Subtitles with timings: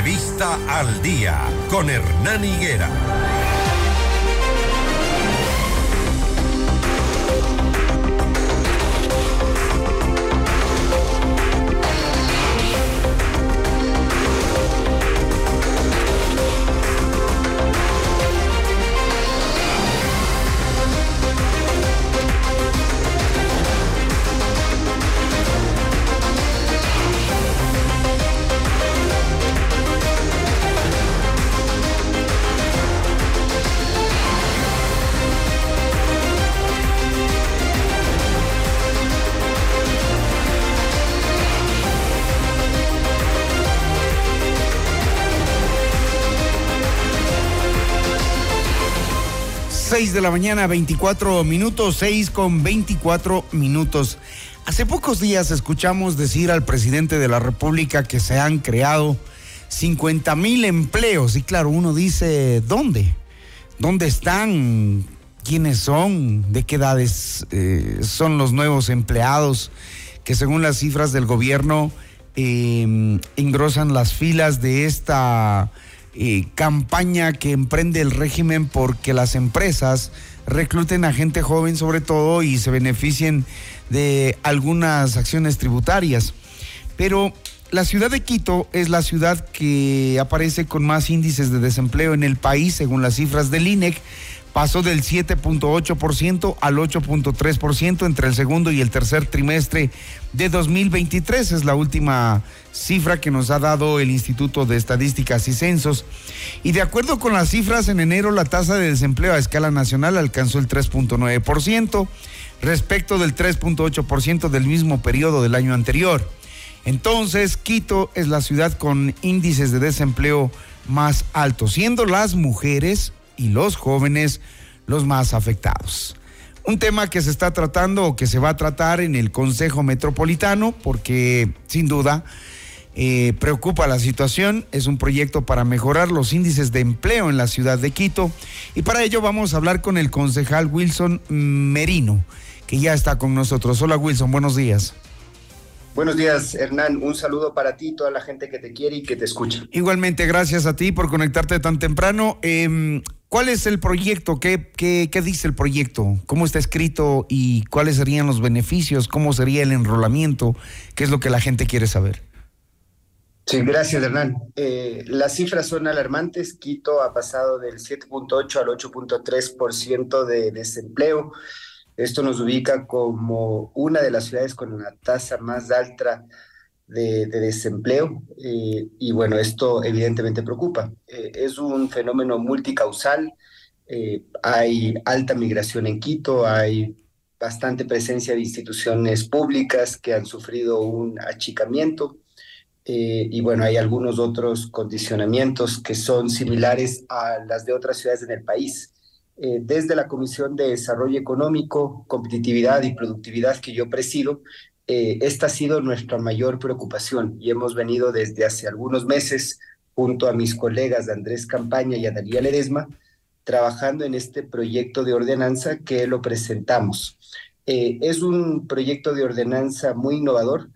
[0.00, 2.88] Entrevista al día con Hernán Higuera.
[50.00, 54.16] 6 de la mañana, 24 minutos, 6 con 24 minutos.
[54.64, 59.18] Hace pocos días escuchamos decir al presidente de la República que se han creado
[59.68, 61.36] 50 mil empleos.
[61.36, 63.14] Y claro, uno dice, ¿dónde?
[63.78, 65.04] ¿Dónde están?
[65.44, 66.50] ¿Quiénes son?
[66.50, 69.70] ¿De qué edades eh, son los nuevos empleados
[70.24, 71.92] que según las cifras del gobierno
[72.36, 75.70] eh, engrosan las filas de esta
[76.54, 80.12] campaña que emprende el régimen porque las empresas
[80.46, 83.44] recluten a gente joven sobre todo y se beneficien
[83.90, 86.34] de algunas acciones tributarias.
[86.96, 87.32] Pero
[87.70, 92.24] la ciudad de Quito es la ciudad que aparece con más índices de desempleo en
[92.24, 94.00] el país, según las cifras del INEC,
[94.52, 99.90] pasó del 7.8% al 8.3% entre el segundo y el tercer trimestre
[100.32, 101.52] de 2023.
[101.52, 106.04] Es la última cifra que nos ha dado el Instituto de Estadísticas y Censos.
[106.64, 110.18] Y de acuerdo con las cifras, en enero la tasa de desempleo a escala nacional
[110.18, 112.08] alcanzó el 3.9%
[112.62, 116.39] respecto del 3.8% del mismo periodo del año anterior.
[116.84, 120.50] Entonces, Quito es la ciudad con índices de desempleo
[120.88, 124.40] más altos, siendo las mujeres y los jóvenes
[124.86, 126.16] los más afectados.
[126.64, 129.82] Un tema que se está tratando o que se va a tratar en el Consejo
[129.82, 132.24] Metropolitano porque sin duda
[132.94, 134.66] eh, preocupa la situación.
[134.72, 138.30] Es un proyecto para mejorar los índices de empleo en la ciudad de Quito
[138.74, 142.24] y para ello vamos a hablar con el concejal Wilson Merino
[142.66, 143.80] que ya está con nosotros.
[143.82, 144.94] Hola Wilson, buenos días.
[145.94, 147.02] Buenos días, Hernán.
[147.02, 149.66] Un saludo para ti, toda la gente que te quiere y que te escucha.
[149.72, 152.38] Igualmente, gracias a ti por conectarte tan temprano.
[152.42, 154.40] Em, ¿Cuál es el proyecto?
[154.40, 156.18] ¿Qué, ¿Qué, qué, dice el proyecto?
[156.26, 159.06] ¿Cómo está escrito y cuáles serían los beneficios?
[159.06, 160.56] ¿Cómo sería el enrolamiento?
[160.96, 162.22] ¿Qué es lo que la gente quiere saber?
[163.46, 164.36] Sí, gracias, Hernán.
[164.54, 166.54] Eh, las cifras son alarmantes.
[166.54, 171.32] Quito ha pasado del 7.8 al 8.3% de desempleo.
[171.96, 176.24] Esto nos ubica como una de las ciudades con la tasa más alta
[176.90, 180.92] de, desempleo eh, y bueno, esto evidentemente preocupa.
[181.06, 183.32] Eh, es un fenómeno multicausal,
[183.86, 186.96] eh, hay alta migración en Quito, hay
[187.38, 192.18] bastante presencia de instituciones públicas que han sufrido un achicamiento
[192.92, 198.32] y bueno, hay algunos otros condicionamientos que son similares a las de otras ciudades en
[198.32, 198.92] el país.
[199.42, 204.42] Eh, desde la Comisión de Desarrollo Económico, Competitividad y Productividad que yo presido,
[204.86, 209.58] eh, esta ha sido nuestra mayor preocupación y hemos venido desde hace algunos meses
[209.94, 212.88] junto a mis colegas Andrés Campaña y a Daría Ledesma
[213.44, 217.18] trabajando en este proyecto de ordenanza que lo presentamos.
[217.64, 220.68] Eh, es un proyecto de ordenanza muy innovador,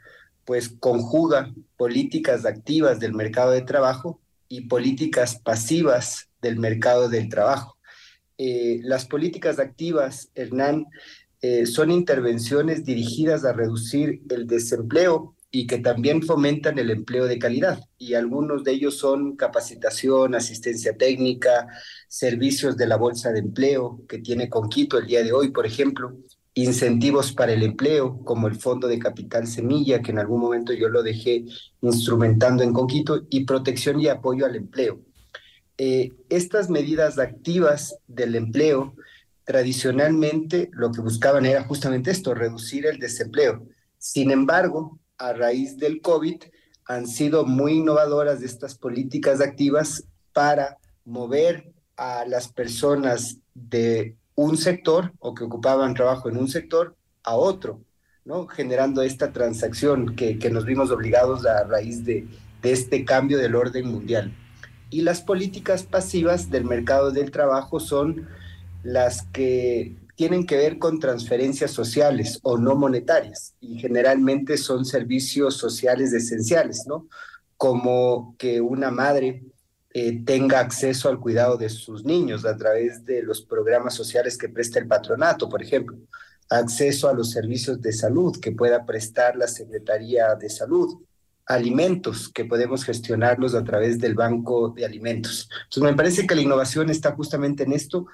[0.46, 7.73] pues conjuga políticas activas del mercado de trabajo y políticas pasivas del mercado del trabajo.
[8.38, 10.86] Eh, las políticas activas, Hernán,
[11.40, 17.38] eh, son intervenciones dirigidas a reducir el desempleo y que también fomentan el empleo de
[17.38, 17.78] calidad.
[17.96, 21.68] Y algunos de ellos son capacitación, asistencia técnica,
[22.08, 26.16] servicios de la Bolsa de Empleo que tiene Conquito el día de hoy, por ejemplo,
[26.54, 30.88] incentivos para el empleo, como el Fondo de Capital Semilla, que en algún momento yo
[30.88, 31.44] lo dejé
[31.82, 35.00] instrumentando en Conquito, y protección y apoyo al empleo.
[35.76, 38.94] Eh, estas medidas activas del empleo
[39.44, 43.66] tradicionalmente lo que buscaban era justamente esto, reducir el desempleo.
[43.98, 46.42] Sin embargo, a raíz del COVID,
[46.86, 55.12] han sido muy innovadoras estas políticas activas para mover a las personas de un sector
[55.18, 57.80] o que ocupaban trabajo en un sector a otro.
[58.50, 62.26] Generando esta transacción que, nos vimos obligados a raíz de
[62.62, 64.34] este cambio del orden mundial.
[64.94, 68.28] Y las políticas pasivas del mercado del trabajo son
[68.84, 75.56] las que tienen que ver con transferencias sociales o no monetarias y generalmente son servicios
[75.56, 77.08] sociales esenciales, ¿no?
[77.56, 79.42] como que una madre
[79.92, 84.48] eh, tenga acceso al cuidado de sus niños a través de los programas sociales que
[84.48, 85.96] presta el patronato, por ejemplo,
[86.48, 91.02] acceso a los servicios de salud que pueda prestar la Secretaría de Salud,
[91.46, 95.48] alimentos que podemos gestionarlos a través del Banco de Alimentos.
[95.64, 98.06] Entonces, me parece que la innovación está justamente en esto,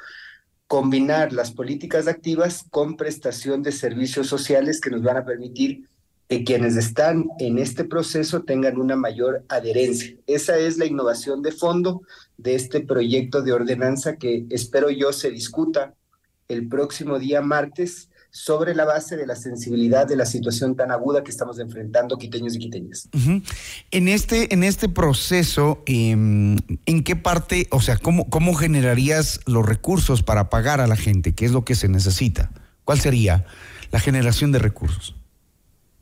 [0.67, 5.89] combinar las políticas activas con prestación de servicios sociales que nos van a permitir
[6.29, 10.17] que quienes están en este proceso tengan una mayor adherencia.
[10.29, 12.03] Esa es la innovación de fondo
[12.37, 15.95] de este proyecto de ordenanza que espero yo se discuta
[16.47, 21.25] el próximo día martes sobre la base de la sensibilidad de la situación tan aguda
[21.25, 23.09] que estamos enfrentando quiteños y quiteñas.
[23.91, 26.57] En este, en este proceso, em,
[26.87, 31.35] ¿en qué parte, o sea, cómo, cómo generarías los recursos para pagar a la gente?
[31.35, 32.53] ¿Qué es lo que se necesita?
[32.85, 33.45] ¿Cuál sería
[33.91, 35.20] la generación de recursos?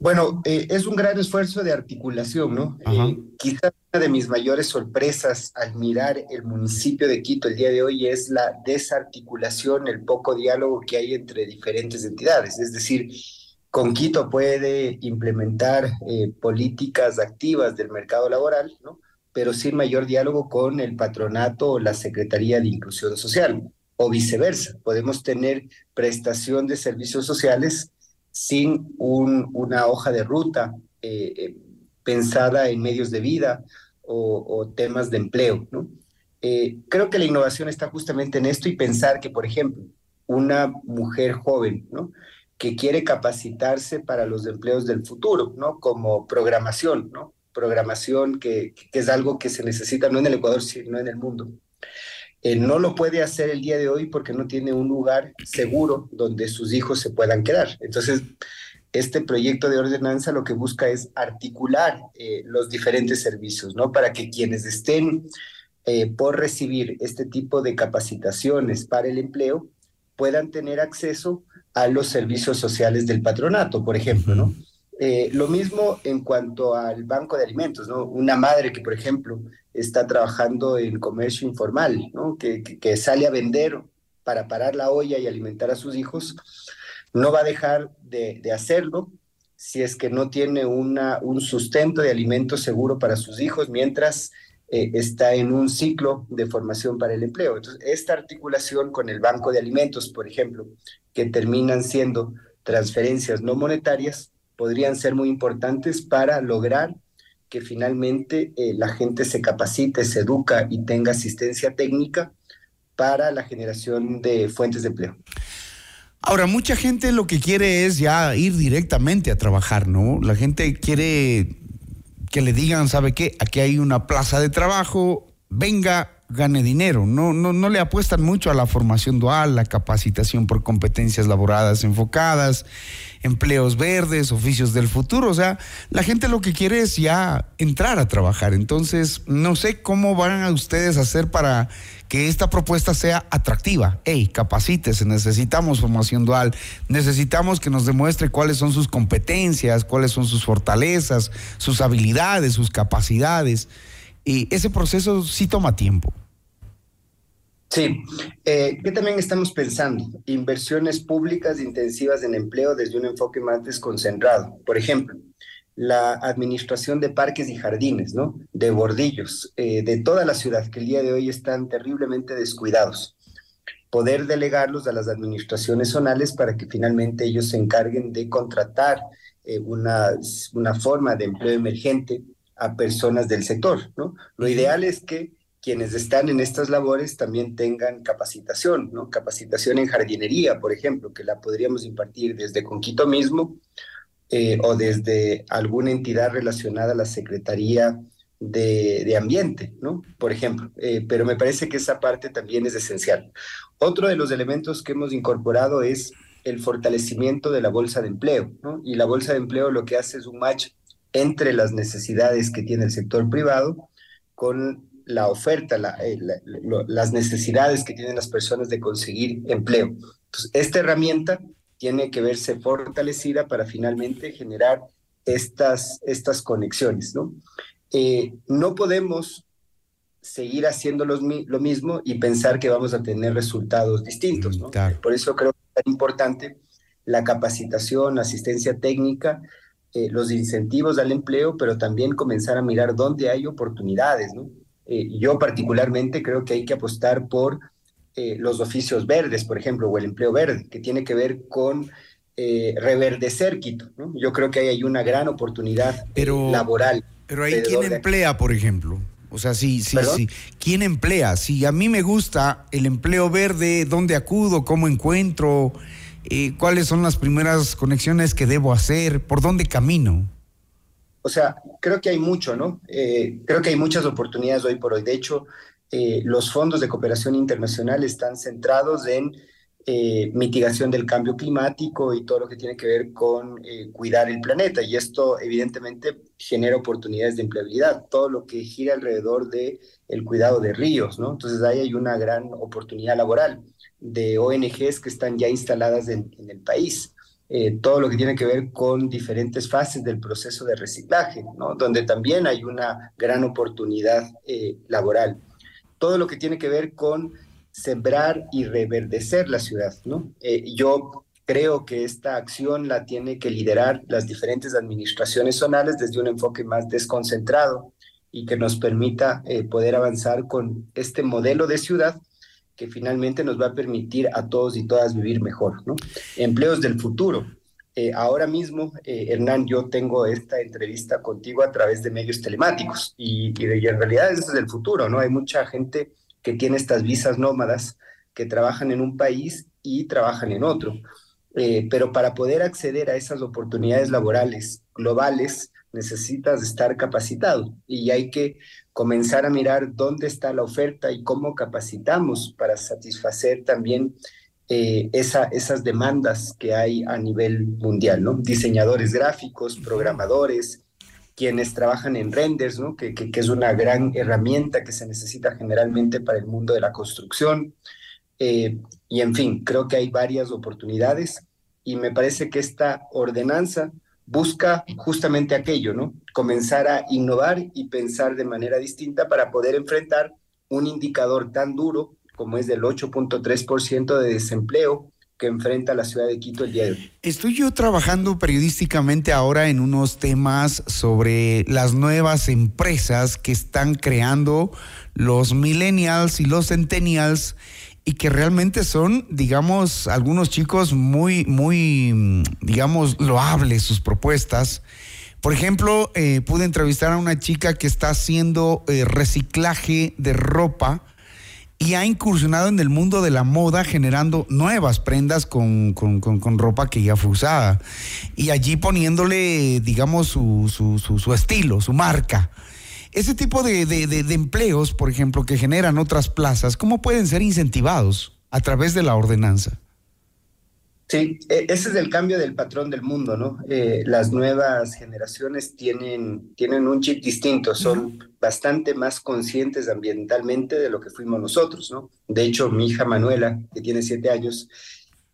[0.00, 2.78] Bueno, eh, es un gran esfuerzo de articulación, ¿no?
[2.86, 7.70] Eh, quizás una de mis mayores sorpresas al mirar el municipio de Quito el día
[7.70, 12.60] de hoy es la desarticulación, el poco diálogo que hay entre diferentes entidades.
[12.60, 13.10] Es decir,
[13.70, 19.00] con Quito puede implementar eh, políticas activas del mercado laboral, ¿no?
[19.32, 24.78] Pero sin mayor diálogo con el patronato o la Secretaría de Inclusión Social, o viceversa.
[24.84, 27.90] Podemos tener prestación de servicios sociales
[28.30, 31.56] sin un, una hoja de ruta eh, eh,
[32.02, 33.64] pensada en medios de vida
[34.02, 35.66] o, temas de empleo.
[35.70, 35.86] ¿no?
[36.40, 39.84] Eh, creo que la innovación está justamente en esto y pensar que, por ejemplo,
[40.26, 42.12] una mujer joven ¿no?
[42.56, 45.78] que quiere capacitarse para los empleos del futuro, ¿no?
[45.78, 47.34] como programación, ¿no?
[47.52, 51.50] programación que es algo que se necesita no en el Ecuador, sino en el mundo.
[52.42, 56.08] Eh, no lo puede hacer el día de hoy porque no tiene un lugar seguro
[56.12, 57.76] donde sus hijos se puedan quedar.
[57.80, 58.22] Entonces,
[58.92, 63.92] este proyecto de ordenanza lo que busca es articular eh, los diferentes servicios, ¿no?
[63.92, 65.26] Para que quienes estén
[65.84, 69.68] eh, por recibir este tipo de capacitaciones para el empleo
[70.16, 71.44] puedan tener acceso
[71.74, 74.54] a los servicios sociales del patronato, por ejemplo, ¿no?
[75.00, 78.04] Eh, lo mismo en cuanto al banco de alimentos, ¿no?
[78.04, 79.40] Una madre que, por ejemplo,
[79.72, 82.36] está trabajando en comercio informal, ¿no?
[82.36, 83.80] Que, que, sale a vender
[84.24, 86.36] para parar la olla y alimentar a sus hijos,
[87.12, 89.12] no va a dejar de, de hacerlo
[89.54, 94.30] si es que no tiene una, un sustento de alimentos seguro para sus hijos mientras
[94.68, 97.56] eh, está en un ciclo de formación para el empleo.
[97.56, 100.68] Entonces, esta articulación con el banco de alimentos, por ejemplo,
[101.12, 106.96] que terminan siendo transferencias no monetarias, podrían ser muy importantes para lograr
[107.48, 112.32] que finalmente eh, la gente se capacite, se educa y tenga asistencia técnica
[112.96, 115.16] para la generación de fuentes de empleo.
[116.20, 120.20] Ahora, mucha gente lo que quiere es ya ir directamente a trabajar, ¿no?
[120.20, 121.60] La gente quiere
[122.30, 123.36] que le digan, ¿sabe qué?
[123.38, 127.06] Aquí hay una plaza de trabajo, venga, gane dinero.
[127.06, 131.84] No, no, no le apuestan mucho a la formación dual, la capacitación por competencias laboradas
[131.84, 132.66] enfocadas,
[133.22, 135.30] empleos verdes, oficios del futuro.
[135.30, 135.58] O sea,
[135.88, 138.52] la gente lo que quiere es ya entrar a trabajar.
[138.52, 141.68] Entonces, no sé cómo van a ustedes a hacer para
[142.08, 144.00] que esta propuesta sea atractiva.
[144.04, 146.54] Hey, capacítese, necesitamos formación dual,
[146.88, 152.70] necesitamos que nos demuestre cuáles son sus competencias, cuáles son sus fortalezas, sus habilidades, sus
[152.70, 153.68] capacidades.
[154.28, 156.12] Y ese proceso sí toma tiempo.
[157.70, 158.02] Sí,
[158.44, 164.58] eh, también estamos pensando inversiones públicas intensivas en empleo desde un enfoque más desconcentrado.
[164.66, 165.16] Por ejemplo,
[165.76, 168.38] la administración de parques y jardines, ¿no?
[168.52, 173.16] De bordillos, eh, de toda la ciudad, que el día de hoy están terriblemente descuidados.
[173.88, 179.00] Poder delegarlos a las administraciones zonales para que finalmente ellos se encarguen de contratar
[179.42, 180.10] eh, una,
[180.52, 182.22] una forma de empleo emergente
[182.58, 184.14] a personas del sector, ¿no?
[184.36, 189.10] Lo ideal es que quienes están en estas labores también tengan capacitación, ¿no?
[189.10, 193.56] Capacitación en jardinería, por ejemplo, que la podríamos impartir desde Conquito mismo
[194.30, 197.98] eh, o desde alguna entidad relacionada a la Secretaría
[198.40, 200.02] de, Ambiente, ¿no?
[200.18, 200.70] Por ejemplo.
[200.76, 203.32] Eh, pero me parece que esa parte también es esencial.
[203.78, 206.12] Otro de los elementos que hemos incorporado es
[206.44, 208.80] el fortalecimiento de la bolsa de empleo, ¿no?
[208.84, 210.68] Y la bolsa de empleo lo que hace es un match
[211.12, 213.88] entre las necesidades que tiene el sector privado
[214.34, 216.18] con la oferta, eh,
[216.86, 219.86] las necesidades que tienen las personas de conseguir empleo.
[219.86, 221.40] Entonces, esta herramienta
[221.78, 224.82] tiene que verse fortalecida para finalmente generar
[225.24, 227.32] estas, estas conexiones, ¿no?
[227.90, 229.44] Eh, no podemos
[230.20, 234.70] seguir haciendo lo, mismo y pensar que vamos a tener resultados distintos, ¿no?
[235.02, 236.58] Por eso creo que es tan importante
[237.06, 239.40] la capacitación, asistencia técnica
[239.94, 244.34] eh, los incentivos al empleo, pero también comenzar a mirar dónde hay oportunidades.
[244.34, 244.50] ¿no?
[244.84, 247.58] Eh, yo particularmente creo que hay que apostar por
[248.14, 251.90] eh, los oficios verdes, por ejemplo, o el empleo verde, que tiene que ver con
[252.36, 253.90] reverdecer Quito.
[253.96, 254.12] ¿no?
[254.14, 257.04] Yo creo que ahí hay una gran oportunidad laboral.
[257.26, 259.00] Pero ahí quién emplea, por ejemplo.
[259.30, 260.28] O sea, sí, sí, sí.
[260.60, 261.36] ¿Quién emplea?
[261.36, 264.64] Si a mí me gusta el empleo verde, ¿dónde acudo?
[264.64, 265.72] ¿Cómo encuentro?
[266.30, 270.28] Eh, cuáles son las primeras conexiones que debo hacer, por dónde camino.
[271.22, 272.80] O sea, creo que hay mucho, ¿no?
[272.86, 275.02] Eh, creo que hay muchas oportunidades hoy por hoy.
[275.02, 275.46] De hecho,
[275.90, 279.34] eh, los fondos de cooperación internacional están centrados en
[280.34, 284.82] mitigación del cambio climático y todo lo que tiene que ver con cuidar el planeta.
[284.82, 290.60] Y esto evidentemente genera oportunidades de empleabilidad, todo lo que gira alrededor de el cuidado
[290.60, 291.32] de ríos, ¿no?
[291.32, 293.62] Entonces ahí hay una gran oportunidad laboral
[294.00, 297.14] de ONGs que están ya instaladas en, el país.
[297.48, 301.74] Eh, todo lo que tiene que ver con diferentes fases del proceso de reciclaje, ¿no?
[301.74, 305.40] donde también hay una gran oportunidad eh, laboral.
[305.98, 307.32] Todo lo que tiene que ver con
[307.82, 309.94] sembrar y reverdecer la ciudad.
[310.04, 310.32] ¿no?
[310.40, 316.20] Eh, yo creo que esta acción la tiene que liderar las diferentes administraciones zonales desde
[316.20, 317.92] un enfoque más desconcentrado
[318.30, 322.20] y que nos permita poder avanzar con este modelo de ciudad
[322.78, 325.96] que finalmente nos va a permitir a todos y todas vivir mejor, ¿no?
[326.36, 327.44] Empleos del futuro.
[327.96, 333.14] Eh, ahora mismo, eh, Hernán, yo tengo esta entrevista contigo a través de medios telemáticos
[333.16, 335.18] y, en realidad ese es el futuro, ¿no?
[335.18, 337.98] Hay mucha gente que tiene estas visas nómadas
[338.34, 340.94] que trabajan en un país y trabajan en otro.
[341.54, 348.30] Eh, pero para poder acceder a esas oportunidades laborales globales, necesitas estar capacitado y hay
[348.30, 348.58] que
[348.92, 354.14] comenzar a mirar dónde está la oferta y cómo capacitamos para satisfacer también
[354.68, 358.34] eh, esa, esas demandas que hay a nivel mundial, ¿no?
[358.34, 360.84] Diseñadores gráficos, programadores,
[361.38, 362.96] quienes trabajan en renders, ¿no?
[362.96, 366.90] Que, que, es una gran herramienta que se necesita generalmente para el mundo de la
[366.90, 367.74] construcción.
[368.40, 368.78] Eh,
[369.08, 371.46] y en fin, creo que hay varias oportunidades
[371.84, 373.92] y me parece que esta ordenanza
[374.26, 376.12] busca justamente aquello, ¿no?
[376.34, 380.34] Comenzar a innovar y pensar de manera distinta para poder enfrentar
[380.68, 386.40] un indicador tan duro como es del 8.3% de desempleo que enfrenta la ciudad de
[386.40, 387.12] Quito el día de hoy.
[387.22, 394.72] Estoy yo trabajando periodísticamente ahora en unos temas sobre las nuevas empresas que están creando
[395.14, 397.54] los millennials y los centennials
[398.04, 404.82] y que realmente son, digamos, algunos chicos muy, muy, digamos, loables sus propuestas.
[405.40, 411.04] Por ejemplo, eh, pude entrevistar a una chica que está haciendo eh, reciclaje de ropa
[411.78, 415.94] y ha incursionado en el mundo de la moda generando nuevas prendas con,
[416.58, 417.80] ropa que ya fue usada
[418.34, 422.50] y allí poniéndole, digamos, su, su, su estilo, su marca.
[423.12, 423.82] Ese tipo de,
[424.30, 429.14] empleos, por ejemplo, que generan otras plazas, ¿cómo pueden ser incentivados a través de la
[429.14, 429.78] ordenanza?
[431.08, 433.58] Sí, e, ese es el cambio del patrón del mundo, ¿no?
[433.68, 440.90] Eh, las nuevas generaciones tienen, tienen un chip distinto, son bastante más conscientes ambientalmente de
[440.90, 442.10] lo que fuimos nosotros, ¿no?
[442.28, 444.68] De hecho, mi hija Manuela, que tiene siete años,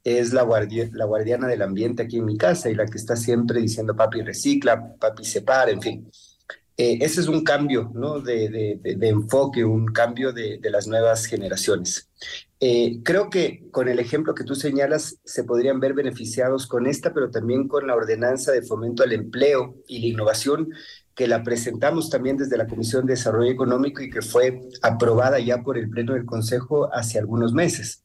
[0.04, 0.46] es la,
[0.92, 4.22] la guardiana del ambiente aquí en mi casa y la que está siempre diciendo papi
[4.22, 6.10] recicla, papi separa, en fin.
[6.76, 8.18] Eh, ese es un cambio ¿no?
[8.20, 12.10] de, enfoque, un cambio de, las nuevas generaciones.
[12.58, 17.14] Eh, creo que con el ejemplo que tú señalas se podrían ver beneficiados con esta,
[17.14, 20.70] pero también con la ordenanza de fomento al empleo y la innovación
[21.14, 25.62] que la presentamos también desde la Comisión de Desarrollo Económico y que fue aprobada ya
[25.62, 28.02] por el Pleno del Consejo hace algunos meses.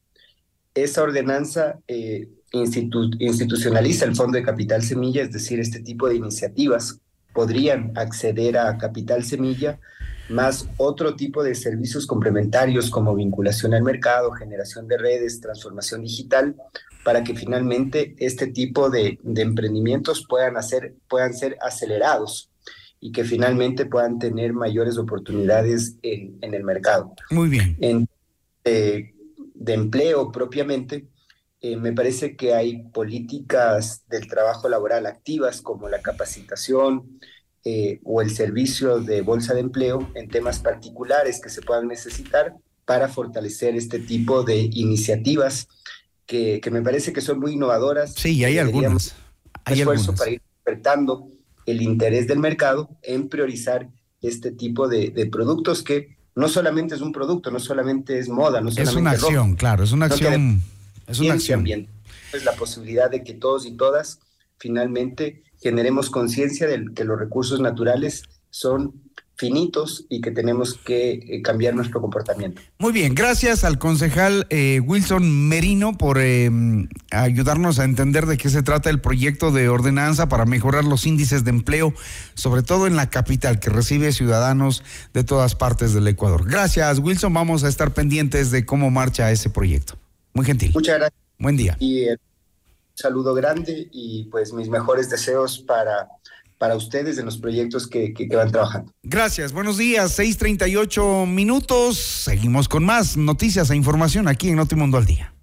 [0.76, 7.02] Esa ordenanza eh, institucionaliza el Fondo de Capital Semilla, es decir, este tipo de iniciativas
[7.40, 9.80] podrían acceder a Capital Semilla,
[10.28, 16.58] más otro tipo de servicios complementarios como vinculación al mercado, generación de redes, transformación digital,
[17.06, 22.50] para que finalmente este tipo de, emprendimientos puedan, hacer, puedan ser acelerados
[23.00, 27.14] y que finalmente puedan tener mayores oportunidades en, el mercado.
[27.32, 27.78] Muy bien.
[27.80, 28.10] En,
[28.66, 29.14] eh,
[29.54, 31.08] de empleo propiamente,
[31.62, 37.20] eh, me parece que hay políticas del trabajo laboral activas como la capacitación
[37.66, 42.56] eh, o el servicio de bolsa de empleo en temas particulares que se puedan necesitar
[42.86, 45.68] para fortalecer este tipo de iniciativas
[46.26, 48.14] que, que me parece que son muy innovadoras.
[48.14, 49.16] Sí, hay algunas.
[49.66, 51.28] Hay esfuerzo para ir despertando
[51.66, 53.90] el interés del mercado en priorizar
[54.22, 58.62] este tipo de, de, productos que no solamente es un producto, no solamente es moda,
[58.62, 60.62] no solamente es una acción, claro, es una acción.
[61.10, 61.66] Es una acción.
[61.68, 64.20] Es la posibilidad de que todos y todas
[64.58, 71.42] finalmente generemos conciencia de que los recursos naturales son finitos y que tenemos que eh,
[71.42, 72.62] cambiar nuestro comportamiento.
[72.78, 76.52] Muy bien, gracias al concejal eh, Wilson Merino por eh,
[77.12, 81.46] ayudarnos a entender de qué se trata el proyecto de ordenanza para mejorar los índices
[81.46, 81.94] de empleo,
[82.34, 86.46] sobre todo en la capital, que recibe ciudadanos de todas partes del Ecuador.
[86.46, 87.34] Gracias, Wilson.
[87.34, 89.98] Vamos a estar pendientes de cómo marcha ese proyecto.
[90.34, 90.72] Muy gentil.
[90.74, 91.22] Muchas gracias.
[91.38, 91.78] Buen día.
[91.80, 92.18] Y un
[92.94, 96.08] saludo grande y pues mis mejores deseos para
[96.60, 98.92] para ustedes en los proyectos que, que, van trabajando.
[99.02, 101.98] Gracias, buenos días, 6.38 minutos.
[101.98, 105.34] Seguimos con más noticias e información aquí en Notimundo al Día.